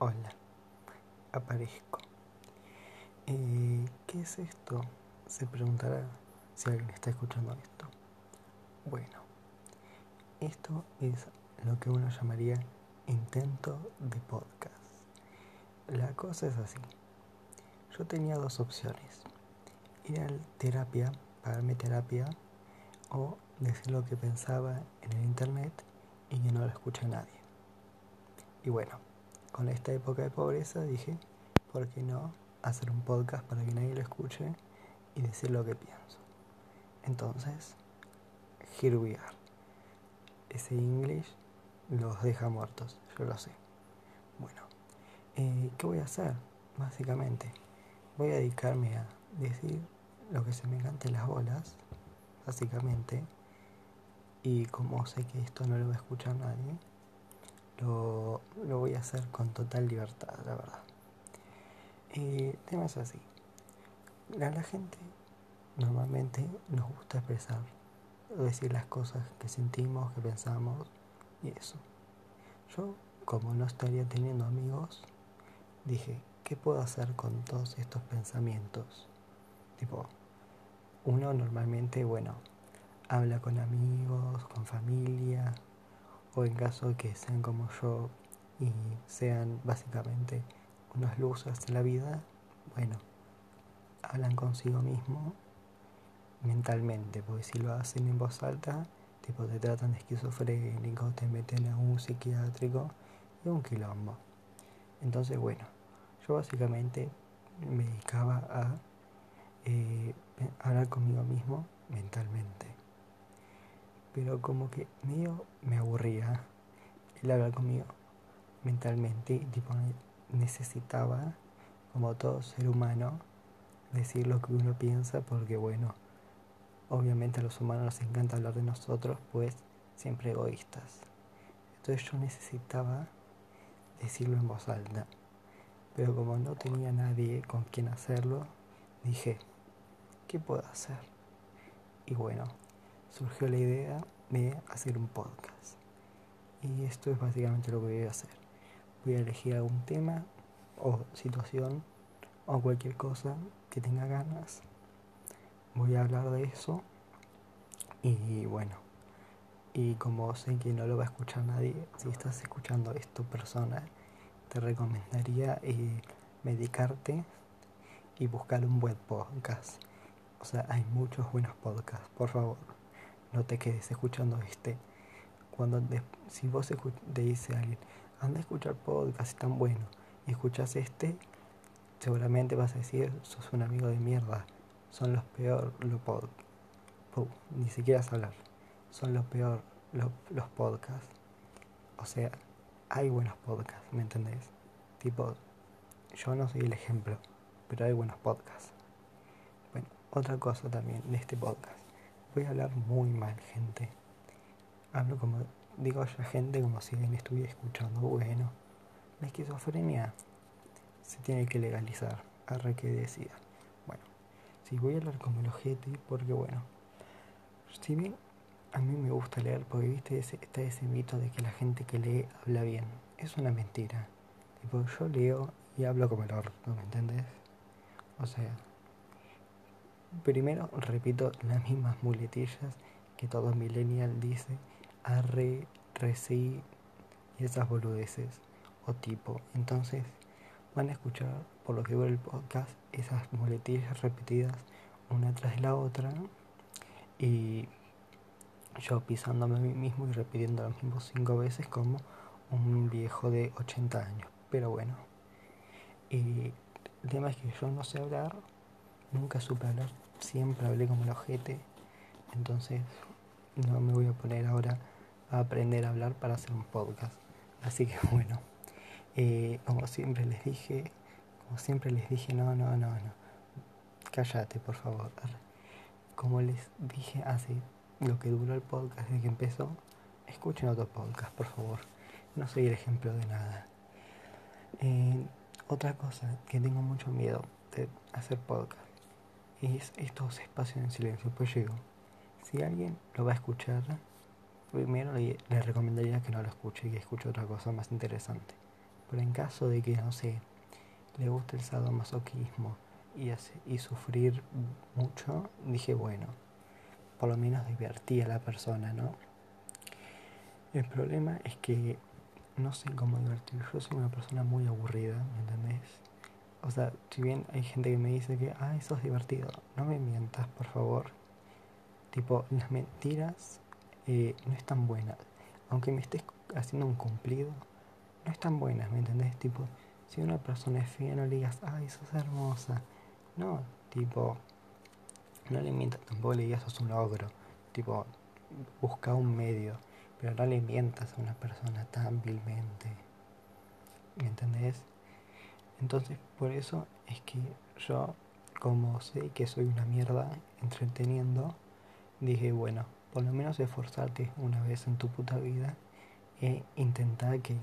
Hola, 0.00 0.32
aparezco. 1.32 1.98
Eh, 3.26 3.84
¿Qué 4.06 4.20
es 4.20 4.38
esto? 4.38 4.80
Se 5.26 5.44
preguntará 5.44 6.04
si 6.54 6.70
alguien 6.70 6.88
está 6.90 7.10
escuchando 7.10 7.52
esto. 7.54 7.88
Bueno, 8.84 9.18
esto 10.38 10.84
es 11.00 11.26
lo 11.64 11.80
que 11.80 11.90
uno 11.90 12.08
llamaría 12.10 12.54
intento 13.08 13.90
de 13.98 14.20
podcast. 14.20 14.72
La 15.88 16.14
cosa 16.14 16.46
es 16.46 16.56
así. 16.58 16.78
Yo 17.98 18.06
tenía 18.06 18.36
dos 18.36 18.60
opciones. 18.60 19.22
Ir 20.04 20.20
a 20.20 20.28
terapia, 20.58 21.10
pagarme 21.42 21.74
terapia, 21.74 22.26
o 23.10 23.36
decir 23.58 23.90
lo 23.90 24.04
que 24.04 24.16
pensaba 24.16 24.80
en 25.02 25.12
el 25.16 25.24
internet 25.24 25.72
y 26.30 26.38
que 26.38 26.52
no 26.52 26.60
lo 26.60 26.66
escucha 26.66 27.08
nadie. 27.08 27.40
Y 28.62 28.70
bueno, 28.70 29.00
con 29.52 29.68
esta 29.68 29.92
época 29.92 30.22
de 30.22 30.30
pobreza 30.30 30.82
dije, 30.82 31.18
¿por 31.72 31.88
qué 31.88 32.02
no 32.02 32.32
hacer 32.62 32.90
un 32.90 33.00
podcast 33.02 33.44
para 33.44 33.64
que 33.64 33.72
nadie 33.72 33.94
lo 33.94 34.00
escuche 34.00 34.52
y 35.14 35.22
decir 35.22 35.50
lo 35.50 35.64
que 35.64 35.74
pienso? 35.74 36.18
Entonces, 37.04 37.74
here 38.80 38.96
we 38.96 39.16
are. 39.16 39.36
Ese 40.50 40.74
English 40.74 41.26
los 41.90 42.22
deja 42.22 42.48
muertos, 42.48 42.98
yo 43.18 43.24
lo 43.24 43.36
sé. 43.38 43.50
Bueno, 44.38 44.62
eh, 45.36 45.70
¿qué 45.76 45.86
voy 45.86 45.98
a 45.98 46.04
hacer? 46.04 46.34
Básicamente, 46.76 47.52
voy 48.16 48.30
a 48.30 48.34
dedicarme 48.34 48.96
a 48.96 49.06
decir 49.38 49.80
lo 50.30 50.44
que 50.44 50.52
se 50.52 50.66
me 50.66 50.78
cante 50.78 51.10
las 51.10 51.26
bolas, 51.26 51.76
básicamente, 52.46 53.24
y 54.42 54.66
como 54.66 55.06
sé 55.06 55.24
que 55.24 55.40
esto 55.40 55.66
no 55.66 55.78
lo 55.78 55.86
va 55.88 55.94
a 55.94 55.96
escuchar 55.96 56.36
nadie, 56.36 56.78
lo, 57.80 58.40
voy 58.56 58.94
a 58.94 59.00
hacer 59.00 59.26
con 59.28 59.50
total 59.50 59.88
libertad, 59.88 60.34
la 60.46 60.54
verdad. 60.54 60.82
Y 62.14 62.50
temas 62.68 62.96
así. 62.96 63.18
A 64.34 64.50
la 64.50 64.62
gente 64.62 64.98
normalmente 65.76 66.46
nos 66.68 66.88
gusta 66.88 67.18
expresar 67.18 67.60
decir 68.36 68.72
las 68.72 68.84
cosas 68.86 69.22
que 69.38 69.48
sentimos, 69.48 70.12
que 70.12 70.20
pensamos 70.20 70.86
y 71.42 71.48
eso. 71.48 71.76
Yo, 72.76 72.94
como 73.24 73.54
no 73.54 73.64
estaría 73.64 74.04
teniendo 74.04 74.44
amigos, 74.44 75.02
dije, 75.84 76.20
¿qué 76.44 76.56
puedo 76.56 76.80
hacer 76.80 77.14
con 77.14 77.42
todos 77.44 77.78
estos 77.78 78.02
pensamientos? 78.02 79.08
Tipo, 79.78 80.06
uno 81.04 81.32
normalmente, 81.32 82.04
bueno, 82.04 82.34
habla 83.08 83.40
con 83.40 83.58
amigos, 83.58 84.44
con 84.48 84.66
familia, 84.66 85.54
o 86.34 86.44
en 86.44 86.54
caso 86.54 86.88
de 86.88 86.94
que 86.94 87.14
sean 87.14 87.42
como 87.42 87.68
yo 87.80 88.08
y 88.60 88.70
sean 89.06 89.60
básicamente 89.64 90.42
unos 90.94 91.18
losers 91.18 91.66
de 91.66 91.74
la 91.74 91.82
vida, 91.82 92.20
bueno, 92.74 92.96
hablan 94.02 94.34
consigo 94.34 94.80
mismo 94.80 95.32
mentalmente, 96.42 97.22
porque 97.22 97.42
si 97.42 97.58
lo 97.58 97.72
hacen 97.72 98.08
en 98.08 98.18
voz 98.18 98.42
alta, 98.42 98.86
tipo 99.26 99.44
te 99.44 99.58
tratan 99.58 99.92
de 99.92 99.98
esquizofrénico, 99.98 101.10
te 101.14 101.26
meten 101.26 101.66
a 101.68 101.76
un 101.76 101.98
psiquiátrico 101.98 102.90
y 103.44 103.48
un 103.48 103.62
quilombo. 103.62 104.16
Entonces, 105.02 105.38
bueno, 105.38 105.64
yo 106.26 106.34
básicamente 106.34 107.08
me 107.68 107.84
dedicaba 107.84 108.36
a 108.50 108.74
eh, 109.64 110.14
hablar 110.60 110.88
conmigo 110.88 111.22
mismo 111.24 111.66
mentalmente 111.88 112.77
pero 114.18 114.42
como 114.42 114.68
que 114.68 114.88
medio 115.04 115.44
me 115.62 115.78
aburría 115.78 116.40
el 117.22 117.30
hablar 117.30 117.52
conmigo 117.52 117.84
mentalmente, 118.64 119.38
tipo 119.52 119.72
necesitaba, 120.32 121.34
como 121.92 122.14
todo 122.14 122.42
ser 122.42 122.68
humano, 122.68 123.20
decir 123.92 124.26
lo 124.26 124.42
que 124.42 124.52
uno 124.52 124.74
piensa 124.76 125.20
porque 125.20 125.56
bueno, 125.56 125.94
obviamente 126.90 127.38
a 127.38 127.44
los 127.44 127.60
humanos 127.60 127.84
nos 127.84 128.00
encanta 128.00 128.36
hablar 128.36 128.54
de 128.54 128.62
nosotros, 128.62 129.18
pues 129.30 129.54
siempre 129.94 130.32
egoístas. 130.32 131.00
Entonces 131.76 132.10
yo 132.10 132.18
necesitaba 132.18 133.06
decirlo 134.02 134.36
en 134.36 134.48
voz 134.48 134.68
alta, 134.68 135.06
pero 135.94 136.14
como 136.16 136.36
no 136.38 136.56
tenía 136.56 136.90
nadie 136.90 137.42
con 137.42 137.62
quien 137.62 137.86
hacerlo, 137.86 138.46
dije, 139.04 139.38
¿qué 140.26 140.40
puedo 140.40 140.66
hacer? 140.66 140.98
Y 142.04 142.14
bueno, 142.14 142.48
surgió 143.10 143.48
la 143.48 143.56
idea 143.56 144.04
de 144.30 144.56
hacer 144.68 144.98
un 144.98 145.08
podcast. 145.08 145.76
Y 146.62 146.84
esto 146.84 147.10
es 147.10 147.18
básicamente 147.18 147.70
lo 147.70 147.80
que 147.80 147.86
voy 147.86 148.02
a 148.06 148.10
hacer. 148.10 148.30
Voy 149.04 149.14
a 149.14 149.20
elegir 149.20 149.54
algún 149.54 149.84
tema 149.84 150.24
o 150.76 151.00
situación 151.14 151.82
o 152.46 152.60
cualquier 152.60 152.96
cosa 152.96 153.36
que 153.70 153.80
tenga 153.80 154.06
ganas. 154.06 154.62
Voy 155.74 155.94
a 155.96 156.00
hablar 156.00 156.30
de 156.30 156.44
eso. 156.44 156.82
Y 158.02 158.46
bueno, 158.46 158.76
y 159.72 159.94
como 159.94 160.34
sé 160.34 160.56
que 160.56 160.72
no 160.72 160.86
lo 160.86 160.96
va 160.96 161.04
a 161.04 161.06
escuchar 161.06 161.44
nadie, 161.44 161.74
si 161.96 162.08
estás 162.08 162.40
escuchando 162.42 162.92
esto 162.92 163.24
persona, 163.24 163.82
te 164.48 164.60
recomendaría 164.60 165.58
eh, 165.62 166.00
medicarte 166.44 167.24
y 168.18 168.26
buscar 168.26 168.64
un 168.64 168.78
buen 168.80 168.96
podcast. 168.96 169.82
O 170.40 170.44
sea, 170.44 170.64
hay 170.68 170.84
muchos 170.92 171.30
buenos 171.32 171.54
podcasts, 171.56 172.08
por 172.16 172.28
favor 172.28 172.77
no 173.32 173.44
te 173.44 173.58
quedes 173.58 173.90
escuchando 173.90 174.38
este. 174.42 174.76
Cuando 175.50 175.82
si 176.28 176.46
vos 176.48 176.72
te 177.12 177.22
dice 177.22 177.54
alguien, 177.54 177.78
anda 178.20 178.38
a 178.38 178.40
escuchar 178.40 178.74
podcast, 178.74 179.38
tan 179.38 179.58
bueno, 179.58 179.86
y 180.26 180.32
escuchas 180.32 180.76
este, 180.76 181.16
seguramente 181.98 182.54
vas 182.54 182.74
a 182.74 182.78
decir, 182.78 183.12
sos 183.22 183.52
un 183.52 183.62
amigo 183.62 183.88
de 183.88 183.98
mierda, 183.98 184.46
son 184.90 185.12
los 185.12 185.24
peor 185.24 185.72
los 185.80 186.00
podcasts. 186.00 186.44
Ni 187.56 187.68
siquiera 187.68 188.00
hablar, 188.12 188.32
son 188.90 189.12
los 189.12 189.24
peor 189.26 189.62
los 189.92 190.48
podcasts. 190.56 191.08
O 191.96 192.04
sea, 192.04 192.30
hay 192.88 193.10
buenos 193.10 193.34
podcasts, 193.38 193.92
¿me 193.92 194.02
entendés? 194.02 194.50
Tipo, 195.00 195.34
yo 196.14 196.36
no 196.36 196.48
soy 196.48 196.60
el 196.60 196.72
ejemplo, 196.72 197.18
pero 197.66 197.86
hay 197.86 197.92
buenos 197.92 198.16
podcasts. 198.18 198.70
Bueno, 199.72 199.88
otra 200.12 200.36
cosa 200.38 200.70
también 200.70 201.02
de 201.10 201.16
este 201.16 201.36
podcast 201.36 201.87
voy 202.34 202.44
a 202.44 202.50
hablar 202.50 202.70
muy 202.74 203.10
mal, 203.10 203.38
gente. 203.52 203.88
Hablo 204.92 205.16
como, 205.18 205.38
digo 205.76 206.04
la 206.04 206.24
gente 206.24 206.60
como 206.60 206.80
si 206.80 206.96
alguien 206.96 207.14
estuviera 207.14 207.48
escuchando. 207.48 208.00
Bueno, 208.00 208.50
la 209.20 209.26
esquizofrenia 209.26 210.12
se 211.02 211.18
tiene 211.20 211.46
que 211.46 211.58
legalizar, 211.58 212.22
arre 212.46 212.74
que 212.74 212.88
decida. 212.88 213.32
Bueno, 213.86 214.02
si 214.64 214.76
voy 214.76 214.94
a 214.94 214.96
hablar 214.98 215.18
como 215.18 215.40
el 215.40 215.48
ojete, 215.48 215.90
porque 216.08 216.32
bueno, 216.32 216.62
si 217.80 217.94
bien 217.94 218.14
a 218.72 218.78
mí 218.78 218.96
me 218.96 219.10
gusta 219.10 219.40
leer, 219.40 219.64
porque 219.64 219.88
viste, 219.88 220.18
ese, 220.18 220.36
está 220.36 220.60
ese 220.60 220.84
mito 220.84 221.18
de 221.18 221.30
que 221.30 221.42
la 221.42 221.50
gente 221.50 221.84
que 221.84 221.98
lee 221.98 222.26
habla 222.42 222.62
bien. 222.62 222.84
Es 223.16 223.36
una 223.36 223.50
mentira. 223.50 224.06
Tipo, 224.60 224.84
yo 224.84 225.08
leo 225.08 225.52
y 225.76 225.84
hablo 225.84 226.08
como 226.08 226.24
el 226.24 226.32
orto, 226.32 226.74
¿me 226.74 226.82
entendés? 226.82 227.24
O 228.18 228.26
sea, 228.26 228.50
Primero 230.24 230.70
repito 230.72 231.32
las 231.42 231.68
mismas 231.68 232.02
muletillas 232.02 232.74
que 233.18 233.28
todo 233.28 233.52
millennial 233.52 234.20
dice, 234.20 234.56
arre, 235.04 235.66
reci 235.94 236.62
y 237.38 237.44
esas 237.44 237.68
boludeces 237.68 238.40
o 238.86 238.94
tipo. 238.94 239.42
Entonces 239.54 240.02
van 240.74 240.88
a 240.88 240.92
escuchar, 240.92 241.28
por 241.66 241.76
lo 241.76 241.82
que 241.82 241.94
veo 241.94 242.06
el 242.06 242.16
podcast, 242.16 242.70
esas 242.92 243.30
muletillas 243.34 244.00
repetidas 244.00 244.54
una 245.10 245.34
tras 245.34 245.60
la 245.60 245.74
otra 245.74 246.10
y 247.18 247.68
yo 248.80 249.00
pisándome 249.00 249.56
a 249.56 249.60
mí 249.60 249.74
mismo 249.74 250.08
y 250.08 250.12
repitiendo 250.12 250.62
las 250.62 250.82
mismas 250.82 251.12
cinco 251.14 251.36
veces 251.36 251.68
como 251.68 251.98
un 252.50 252.88
viejo 252.88 253.30
de 253.30 253.52
80 253.58 253.98
años. 253.98 254.28
Pero 254.50 254.70
bueno, 254.70 254.94
y 256.08 256.54
el 257.02 257.10
tema 257.10 257.28
es 257.28 257.36
que 257.36 257.50
yo 257.60 257.68
no 257.68 257.84
sé 257.84 257.98
hablar 257.98 258.34
Nunca 259.10 259.40
supe 259.40 259.66
hablar, 259.66 259.88
siempre 260.20 260.66
hablé 260.66 260.86
como 260.86 261.04
el 261.04 261.10
ojete. 261.10 261.58
Entonces 262.34 262.80
no 263.56 263.80
me 263.80 263.92
voy 263.92 264.06
a 264.06 264.12
poner 264.12 264.46
ahora 264.46 264.78
a 265.30 265.40
aprender 265.40 265.84
a 265.84 265.90
hablar 265.90 266.12
para 266.14 266.34
hacer 266.34 266.52
un 266.52 266.64
podcast. 266.64 267.12
Así 267.62 267.86
que 267.86 267.96
bueno, 268.10 268.40
eh, 269.16 269.60
como 269.64 269.86
siempre 269.86 270.24
les 270.24 270.44
dije, 270.44 270.90
como 271.46 271.58
siempre 271.58 271.90
les 271.90 272.08
dije, 272.08 272.32
no, 272.34 272.54
no, 272.54 272.76
no, 272.76 272.90
no. 272.90 273.18
Cállate, 274.12 274.60
por 274.60 274.74
favor. 274.74 275.10
Como 276.14 276.40
les 276.40 276.68
dije 276.78 277.22
hace 277.24 277.54
lo 278.00 278.18
que 278.18 278.30
duró 278.30 278.54
el 278.54 278.60
podcast 278.60 279.08
desde 279.08 279.22
que 279.22 279.28
empezó, 279.28 279.70
escuchen 280.26 280.68
otro 280.68 280.88
podcast, 280.88 281.32
por 281.34 281.46
favor. 281.46 281.80
No 282.36 282.46
soy 282.48 282.66
el 282.66 282.72
ejemplo 282.72 283.12
de 283.12 283.26
nada. 283.26 283.66
Eh, 284.80 285.26
otra 285.68 285.94
cosa 285.94 286.38
que 286.48 286.60
tengo 286.60 286.80
mucho 286.82 287.10
miedo 287.10 287.42
de 287.74 287.88
hacer 288.12 288.38
podcast 288.38 288.87
es 289.62 289.92
estos 289.96 290.38
espacios 290.40 290.84
en 290.84 290.90
silencio. 290.90 291.30
Pues 291.30 291.54
llego, 291.54 291.74
si 292.42 292.62
alguien 292.62 292.96
lo 293.14 293.24
va 293.24 293.32
a 293.32 293.34
escuchar, 293.34 293.82
primero 294.72 295.12
le, 295.12 295.38
recomendaría 295.48 296.20
que 296.20 296.30
no 296.30 296.42
lo 296.42 296.48
escuche 296.48 296.88
y 296.88 296.90
que 296.90 296.98
escuche 296.98 297.28
otra 297.28 297.44
cosa 297.44 297.72
más 297.72 297.90
interesante. 297.92 298.54
Pero 299.10 299.22
en 299.22 299.32
caso 299.32 299.68
de 299.68 299.82
que, 299.82 299.96
no 299.96 300.12
sé, 300.12 300.38
le 301.18 301.28
guste 301.28 301.56
el 301.56 301.62
sadomasoquismo 301.62 302.76
y, 303.16 303.30
y 303.66 303.78
sufrir 303.78 304.42
mucho, 304.94 305.48
dije, 305.66 305.94
bueno, 305.94 306.26
por 307.18 307.28
lo 307.28 307.36
menos 307.36 307.66
divertí 307.66 308.20
a 308.20 308.28
la 308.28 308.38
persona, 308.38 308.92
¿no? 308.92 309.12
El 310.74 310.84
problema 310.84 311.40
es 311.44 311.56
que 311.56 311.98
no 312.56 312.72
sé 312.72 312.90
cómo 312.94 313.18
divertir. 313.18 313.62
Yo 313.72 313.80
soy 313.80 313.96
una 313.96 314.10
persona 314.10 314.42
muy 314.42 314.66
aburrida, 314.66 315.16
¿me 315.16 315.40
entendés? 315.40 316.07
O 316.62 316.70
sea, 316.70 316.92
si 317.10 317.22
bien 317.22 317.44
hay 317.52 317.62
gente 317.62 317.90
que 317.90 317.98
me 317.98 318.10
dice 318.10 318.36
que, 318.36 318.54
ay, 318.60 318.80
sos 318.80 319.02
divertido, 319.02 319.48
no 319.76 319.84
me 319.84 319.98
mientas, 319.98 320.46
por 320.48 320.66
favor. 320.66 321.06
Tipo, 322.10 322.44
las 322.50 322.70
mentiras 322.70 323.60
eh, 324.06 324.34
no 324.46 324.54
están 324.54 324.86
buenas. 324.86 325.18
Aunque 325.70 325.92
me 325.92 326.00
estés 326.00 326.24
haciendo 326.54 326.86
un 326.86 326.94
cumplido, 326.94 327.50
no 328.24 328.32
están 328.32 328.58
buenas, 328.58 328.90
¿me 328.90 328.98
entendés? 328.98 329.36
Tipo, 329.38 329.66
si 330.08 330.20
una 330.20 330.38
persona 330.38 330.80
es 330.80 330.88
fea, 330.88 331.14
no 331.14 331.26
le 331.26 331.36
digas, 331.36 331.58
ay, 331.62 331.88
sos 331.88 332.12
hermosa. 332.14 332.82
No, 333.36 333.60
tipo, 333.90 334.36
no 335.50 335.60
le 335.60 335.70
mientas, 335.70 336.00
tampoco 336.00 336.34
le 336.34 336.44
digas 336.44 336.62
sos 336.62 336.80
un 336.80 336.92
ogro. 336.92 337.28
Tipo, 337.72 338.06
busca 338.80 339.14
un 339.14 339.36
medio, 339.36 339.74
pero 340.20 340.34
no 340.34 340.46
le 340.46 340.60
mientas 340.60 341.14
a 341.14 341.20
una 341.20 341.34
persona 341.34 341.84
tan 341.86 342.20
vilmente. 342.22 342.88
¿Me 344.16 344.26
entendés? 344.26 344.82
Entonces, 345.80 346.18
por 346.38 346.50
eso 346.50 346.86
es 347.06 347.20
que 347.22 347.38
yo, 347.86 348.14
como 348.60 349.00
sé 349.00 349.30
que 349.30 349.46
soy 349.46 349.64
una 349.64 349.84
mierda 349.84 350.30
entreteniendo, 350.62 351.54
dije, 352.20 352.52
bueno, 352.52 352.84
por 353.12 353.22
lo 353.22 353.32
menos 353.32 353.60
esforzarte 353.60 354.30
una 354.36 354.60
vez 354.62 354.86
en 354.86 354.96
tu 354.96 355.08
puta 355.08 355.36
vida 355.38 355.74
e 356.40 356.62
intentar 356.76 357.40
que 357.40 357.56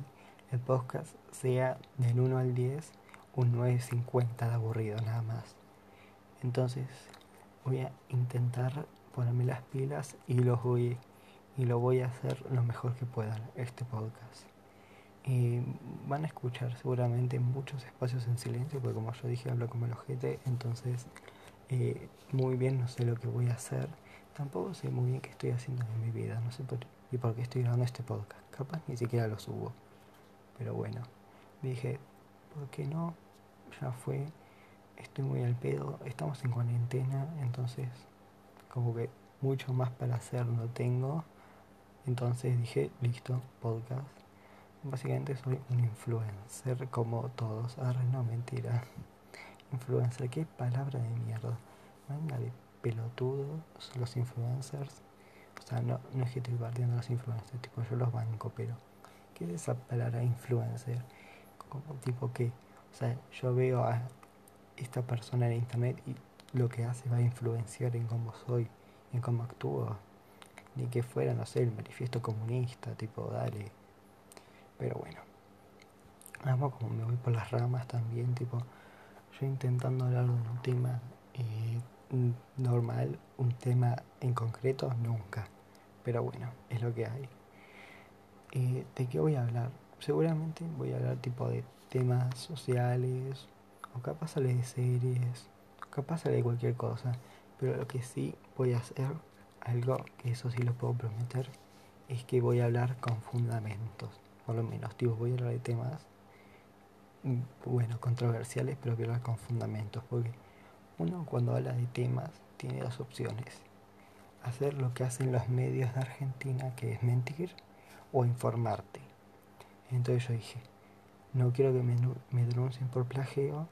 el 0.51 0.59
podcast 0.59 1.15
sea 1.31 1.77
del 1.97 2.19
1 2.19 2.37
al 2.37 2.55
10 2.55 2.91
un 3.35 3.53
9.50 3.53 4.47
de 4.47 4.53
aburrido 4.53 4.97
nada 5.01 5.21
más. 5.21 5.55
Entonces 6.41 6.87
voy 7.65 7.79
a 7.79 7.91
intentar 8.09 8.85
ponerme 9.13 9.45
las 9.45 9.61
pilas 9.63 10.15
y 10.27 10.35
los 10.35 10.63
voy 10.63 10.97
y 11.57 11.65
lo 11.65 11.79
voy 11.79 12.01
a 12.01 12.07
hacer 12.07 12.43
lo 12.51 12.63
mejor 12.63 12.95
que 12.95 13.05
pueda 13.05 13.39
este 13.55 13.85
podcast. 13.85 14.54
Y 15.25 15.59
van 16.07 16.23
a 16.23 16.27
escuchar 16.27 16.77
seguramente 16.77 17.39
muchos 17.39 17.83
espacios 17.83 18.27
en 18.27 18.37
silencio, 18.37 18.79
porque 18.79 18.93
como 18.93 19.11
yo 19.11 19.27
dije, 19.27 19.49
hablo 19.49 19.67
como 19.67 19.87
el 19.87 19.93
ojete, 19.93 20.39
entonces 20.45 21.07
eh, 21.69 22.07
muy 22.31 22.57
bien 22.57 22.79
no 22.79 22.87
sé 22.87 23.05
lo 23.05 23.15
que 23.15 23.27
voy 23.27 23.47
a 23.47 23.53
hacer. 23.53 23.89
Tampoco 24.35 24.73
sé 24.73 24.89
muy 24.89 25.09
bien 25.09 25.21
qué 25.21 25.31
estoy 25.31 25.51
haciendo 25.51 25.83
en 25.83 26.01
mi 26.01 26.11
vida, 26.11 26.39
no 26.41 26.51
sé 26.51 26.63
por, 26.63 26.79
y 27.11 27.17
por 27.17 27.33
qué 27.33 27.41
estoy 27.41 27.61
grabando 27.61 27.85
este 27.85 28.03
podcast. 28.03 28.41
Capaz 28.51 28.81
ni 28.87 28.97
siquiera 28.97 29.27
lo 29.27 29.39
subo. 29.39 29.71
Pero 30.57 30.73
bueno, 30.75 31.01
dije, 31.61 31.99
¿por 32.53 32.69
qué 32.69 32.85
no? 32.85 33.15
Ya 33.81 33.91
fue, 33.91 34.25
estoy 34.97 35.25
muy 35.25 35.43
al 35.43 35.55
pedo, 35.55 35.99
estamos 36.05 36.43
en 36.43 36.51
cuarentena, 36.51 37.27
entonces 37.41 37.89
como 38.69 38.93
que 38.93 39.09
mucho 39.41 39.73
más 39.73 39.89
para 39.91 40.15
hacer 40.15 40.45
no 40.45 40.67
tengo. 40.67 41.23
Entonces 42.05 42.57
dije, 42.59 42.91
listo, 43.01 43.41
podcast. 43.61 44.24
Básicamente 44.85 45.35
soy 45.35 45.59
un 45.69 45.79
influencer 45.81 46.87
como 46.89 47.29
todos. 47.29 47.77
Ahora 47.79 48.03
no, 48.03 48.23
mentira. 48.23 48.83
Influencer, 49.73 50.29
qué 50.29 50.45
palabra 50.45 50.99
de 50.99 51.09
mierda. 51.09 51.57
Venga 52.07 52.37
de 52.37 52.51
pelotudos 52.81 53.59
los 53.99 54.15
influencers. 54.15 55.01
O 55.61 55.67
sea, 55.67 55.81
no, 55.81 55.99
no 56.13 56.23
es 56.23 56.31
que 56.31 56.39
estoy 56.39 56.55
partiendo 56.55 56.95
los 56.95 57.09
influencers, 57.09 57.61
tipo 57.61 57.81
yo 57.89 57.95
los 57.95 58.11
banco, 58.11 58.51
pero 58.55 58.75
¿Qué 59.35 59.43
es 59.43 59.51
esa 59.51 59.73
palabra 59.73 60.23
influencer? 60.23 60.97
Como 61.67 61.83
tipo 62.05 62.31
que, 62.31 62.47
o 62.47 62.95
sea, 62.97 63.17
yo 63.33 63.53
veo 63.53 63.83
a 63.83 64.01
esta 64.77 65.01
persona 65.01 65.47
en 65.47 65.53
internet 65.53 66.01
y 66.07 66.15
lo 66.57 66.69
que 66.69 66.85
hace 66.85 67.09
va 67.09 67.17
a 67.17 67.21
influenciar 67.21 67.97
en 67.97 68.07
cómo 68.07 68.33
soy, 68.47 68.69
en 69.11 69.19
cómo 69.19 69.43
actúo. 69.43 69.97
Ni 70.75 70.87
que 70.87 71.03
fuera, 71.03 71.33
no 71.33 71.45
sé, 71.45 71.63
el 71.63 71.71
manifiesto 71.73 72.21
comunista, 72.21 72.93
tipo, 72.95 73.29
dale. 73.29 73.71
Pero 74.77 74.97
bueno. 74.97 75.19
Vamos 76.43 76.75
como 76.75 76.93
me 76.93 77.03
voy 77.03 77.15
por 77.15 77.33
las 77.33 77.49
ramas 77.49 77.87
también, 77.87 78.35
tipo, 78.35 78.59
yo 79.39 79.45
intentando 79.47 80.05
hablar 80.05 80.25
de 80.25 80.31
un 80.31 80.61
tema 80.61 80.99
eh, 81.33 81.79
normal, 82.57 83.17
un 83.37 83.51
tema 83.53 83.95
en 84.21 84.33
concreto, 84.33 84.93
nunca. 85.01 85.47
Pero 86.03 86.23
bueno, 86.23 86.51
es 86.69 86.81
lo 86.81 86.93
que 86.93 87.05
hay. 87.05 87.27
Eh, 88.51 88.85
¿De 88.95 89.07
qué 89.07 89.19
voy 89.19 89.35
a 89.35 89.43
hablar? 89.43 89.69
Seguramente 89.99 90.63
voy 90.77 90.93
a 90.93 90.97
hablar 90.97 91.17
tipo 91.17 91.49
de 91.49 91.63
temas 91.89 92.37
sociales, 92.37 93.47
o 93.95 94.01
capaz 94.01 94.29
sale 94.29 94.53
de 94.53 94.63
series, 94.63 95.49
o 95.85 95.89
capaz 95.89 96.19
sale 96.19 96.37
de 96.37 96.43
cualquier 96.43 96.75
cosa. 96.75 97.13
Pero 97.59 97.75
lo 97.75 97.87
que 97.87 98.01
sí 98.01 98.35
voy 98.57 98.73
a 98.73 98.77
hacer, 98.77 99.07
algo 99.61 99.97
que 100.17 100.31
eso 100.31 100.51
sí 100.51 100.61
lo 100.61 100.73
puedo 100.73 100.93
prometer, 100.93 101.49
es 102.07 102.23
que 102.25 102.41
voy 102.41 102.59
a 102.59 102.65
hablar 102.65 102.97
con 102.97 103.21
fundamentos. 103.21 104.24
Por 104.45 104.55
lo 104.55 104.63
menos, 104.63 104.95
tipo, 104.95 105.15
voy 105.15 105.31
a 105.31 105.33
hablar 105.33 105.51
de 105.51 105.59
temas, 105.59 106.05
mm, 107.23 107.41
bueno, 107.65 107.99
controversiales, 107.99 108.77
pero 108.81 108.95
voy 108.95 109.05
a 109.05 109.07
hablar 109.07 109.21
con 109.21 109.37
fundamentos. 109.37 110.03
Porque 110.09 110.31
uno 110.97 111.25
cuando 111.25 111.55
habla 111.55 111.73
de 111.73 111.85
temas 111.87 112.29
tiene 112.57 112.81
dos 112.81 112.99
opciones. 112.99 113.61
Hacer 114.43 114.75
lo 114.75 114.93
que 114.93 115.03
hacen 115.03 115.31
los 115.31 115.49
medios 115.49 115.93
de 115.93 115.99
Argentina, 116.01 116.75
que 116.75 116.93
es 116.93 117.03
mentir, 117.03 117.51
o 118.11 118.25
informarte. 118.25 119.01
Entonces 119.91 120.27
yo 120.27 120.33
dije, 120.33 120.59
no 121.33 121.51
quiero 121.51 121.73
que 121.73 121.83
me, 121.83 121.95
me 122.31 122.45
denuncien 122.45 122.87
por 122.87 123.05
plagio. 123.05 123.67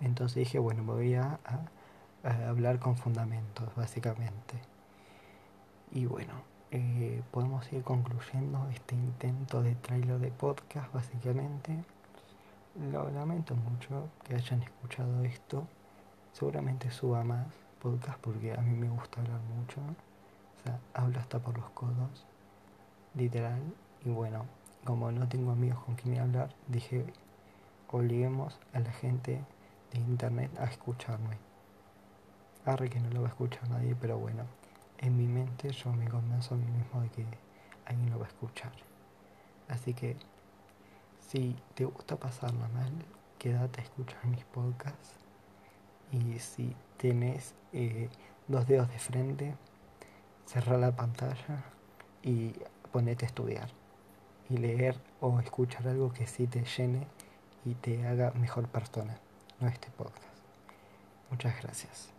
Entonces 0.00 0.36
dije, 0.36 0.58
bueno, 0.58 0.82
voy 0.84 1.14
a, 1.14 1.38
hablar 2.48 2.78
con 2.78 2.96
fundamentos, 2.96 3.74
básicamente. 3.76 4.58
Y 5.92 6.06
bueno, 6.06 6.32
eh, 6.70 7.22
podemos 7.30 7.72
ir 7.72 7.82
concluyendo 7.82 8.68
este 8.72 8.94
intento 8.94 9.62
de 9.62 9.74
trailer 9.76 10.18
de 10.18 10.30
podcast, 10.30 10.92
básicamente. 10.92 11.84
Lo 12.90 13.08
lamento 13.10 13.54
mucho 13.54 14.08
que 14.24 14.34
hayan 14.34 14.62
escuchado 14.62 15.24
esto. 15.24 15.66
Seguramente 16.32 16.90
suba 16.90 17.24
más 17.24 17.46
podcast 17.80 18.18
porque 18.20 18.52
a 18.52 18.60
mí 18.60 18.76
me 18.76 18.88
gusta 18.88 19.20
hablar 19.20 19.40
mucho. 19.56 19.80
O 19.80 20.62
sea, 20.64 20.78
hablo 20.94 21.20
hasta 21.20 21.38
por 21.38 21.56
los 21.56 21.70
codos 21.70 22.26
literal. 23.14 23.60
Y 24.04 24.10
bueno, 24.10 24.44
como 24.84 25.10
no 25.12 25.28
tengo 25.28 25.52
amigos 25.52 25.78
con 25.84 25.94
quien 25.94 26.18
hablar, 26.18 26.50
dije, 26.68 27.04
obliguemos 27.90 28.58
a 28.72 28.80
la 28.80 28.92
gente 28.92 29.40
de 29.92 29.98
internet 30.00 30.50
a 30.58 30.64
escucharme. 30.64 31.38
Arre 32.64 32.90
que 32.90 33.00
no 33.00 33.10
lo 33.10 33.22
va 33.22 33.28
a 33.28 33.30
escuchar 33.30 33.68
nadie, 33.70 33.96
pero 34.00 34.18
bueno, 34.18 34.44
en 34.98 35.16
mi 35.16 35.26
mente 35.26 35.70
yo 35.70 35.92
me 35.92 36.08
convenzo 36.08 36.54
a 36.54 36.58
mí 36.58 36.70
mismo 36.70 37.00
de 37.00 37.08
que 37.10 37.26
alguien 37.84 38.10
lo 38.10 38.18
va 38.18 38.26
a 38.26 38.28
escuchar. 38.28 38.72
Así 39.68 39.94
que, 39.94 40.16
si 41.20 41.56
te 41.74 41.84
gusta 41.84 42.16
pasarla 42.16 42.68
mal, 42.68 42.92
quédate 43.38 43.80
a 43.80 43.84
escuchar 43.84 44.24
mis 44.26 44.44
podcasts. 44.44 45.14
Y 46.12 46.38
si 46.38 46.74
tenés 46.96 47.54
eh, 47.72 48.08
dos 48.48 48.66
dedos 48.66 48.88
de 48.88 48.98
frente, 48.98 49.54
cerra 50.46 50.78
la 50.78 50.94
pantalla 50.94 51.64
y 52.22 52.52
ponete 52.92 53.24
a 53.24 53.28
estudiar 53.28 53.70
y 54.48 54.56
leer 54.58 54.96
o 55.20 55.40
escuchar 55.40 55.88
algo 55.88 56.12
que 56.12 56.26
sí 56.26 56.46
te 56.46 56.64
llene 56.64 57.06
y 57.64 57.74
te 57.74 58.06
haga 58.06 58.30
mejor 58.32 58.68
persona, 58.68 59.18
no 59.60 59.68
este 59.68 59.90
podcast. 59.90 60.22
Muchas 61.30 61.60
gracias. 61.60 62.15